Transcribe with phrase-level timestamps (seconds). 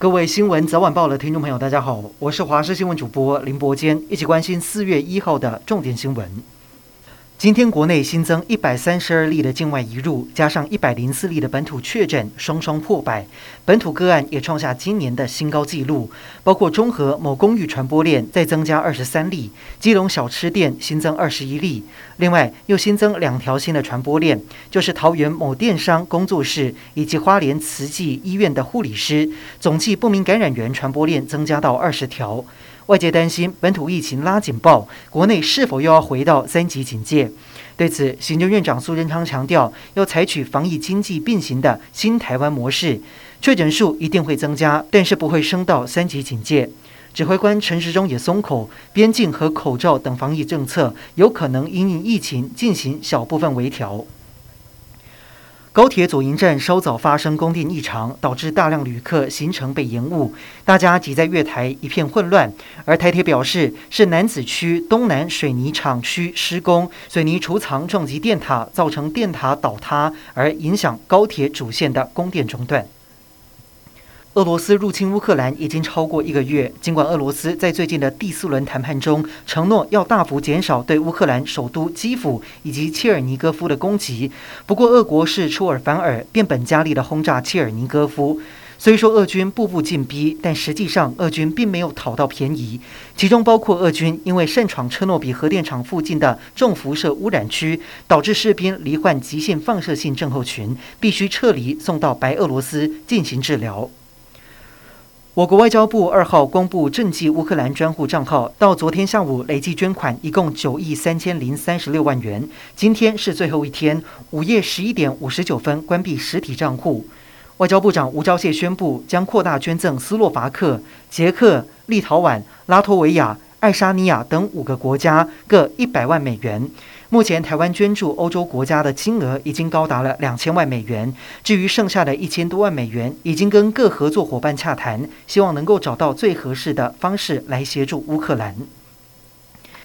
[0.00, 6.26] 各位新闻早晚报的听众朋友，大家好，我是华视新闻主播林伯坚，一起关心四月一号的重点新闻。
[7.40, 13.26] 今天国内新增一百三十二例的境外移入，加上一百零四例的本土确诊，双双破百。
[13.64, 16.10] 本土个案也创下今年的新高纪录，
[16.44, 21.82] 包括中和某公寓传播链再增加二十三例，基隆小吃店新增二十一例。
[22.18, 24.38] 另外又新增两条新的传播链，
[24.70, 29.26] 就是桃园某电商工作室以及花莲慈济医院的护理师，
[29.58, 32.44] 总计不明感染源传播链增加到二十条。
[32.90, 37.30] 外界担心本土疫情拉警报，国内是否又要回到三级警戒？
[37.76, 43.00] 对此，行政院长苏贞昌强调，要采取防疫经济并行的新台湾模式，
[43.40, 46.68] 确诊数一定会增加，但是不会升到三级警戒。
[47.14, 54.04] 指挥官陈时中也松口，边境和口罩等防疫政策有可能因应疫情进行小部分微调。
[55.72, 62.52] 高铁左营站稍早发生供电异常，导致大量旅客行程被延误，大家挤在月台一片混乱。
[62.84, 72.84] 而台铁表示，是南子区东南水泥厂区施工，水泥储藏撞击电塔，造成电塔倒塌，而影响高铁主线的供电中断。
[74.34, 76.72] 俄罗斯入侵乌克兰已经超过一个月。
[76.80, 84.30] 尽管俄罗斯在最近的第四轮谈判中承诺要大幅减少对乌克兰首都基辅以及切尔尼戈夫的攻击，
[84.66, 88.40] 不过俄国是出尔反尔，变本加厉地轰炸切尔尼戈夫。
[88.78, 92.80] 虽说俄军步步进逼，但实际上俄军并没有讨到便宜，
[93.16, 103.90] 其中包括俄军因为擅闯车诺比核电厂附近的重辐射污染区，导致士兵罹患急性放射性症候群，必须撤离送到白俄罗斯进行治疗。
[105.34, 112.42] 我国外交部二号公布賑济乌克兰专户账号，到昨天下午累计捐款一共九亿三千零三十六万元。
[112.74, 117.06] 今天是最后一天，午夜十一点五十九分关闭实体账户。
[117.58, 126.68] 外交部长吴钊燮宣布，将扩大捐赠斯洛伐克、捷克、立陶宛、拉脱维亚、爱沙尼亚等五个国家各一百万美元。
[127.12, 131.12] 目前，台湾捐助欧洲国家的金额已经高达了两千万美元。
[131.42, 138.54] 至于剩下的一千多万美元，已经跟各合作伙伴洽谈，希望能够找到最合适的方式来协助乌克兰。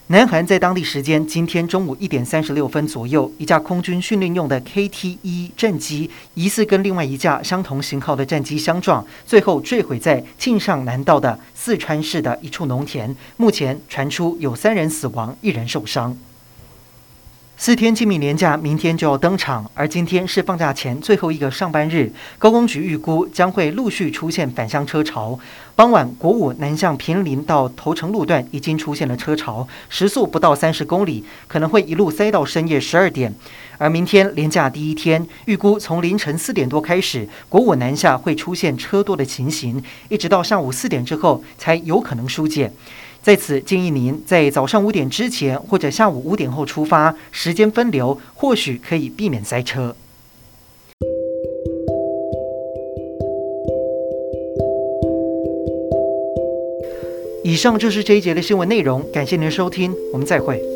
[0.05, 13.15] 南韩在当地时间今天中午一点三十六分左右，一架空军训练用的 KT-1 战机疑似跟另外一架相同型号的战机相撞，最后坠毁在庆尚南道的四川市的一处农田。
[13.37, 16.15] 目前传出有三人死亡，一人受伤。
[17.57, 22.11] 四天清明连假明天就要登场，而今天是放假前最后一个上班日。
[22.37, 25.39] 高公局预估将会陆续出现返乡车潮。
[25.73, 33.33] 傍晚，国五南向平林到头城路段已经出现了车潮，时速不到三十公里，可能会一路塞到深夜十二点。
[33.77, 42.71] 而明天连假第一天，预估从凌晨四点多开始，国五南下会出现车多的情形，一直到上午四点之后才有可能疏解。
[43.25, 49.95] 在此建议您在早上五点之前或者下午五点后出发，时间分流，或许可以避免塞车。
[57.43, 60.74] 以上就是这一节的新闻内容，感谢您的收听，我们再会。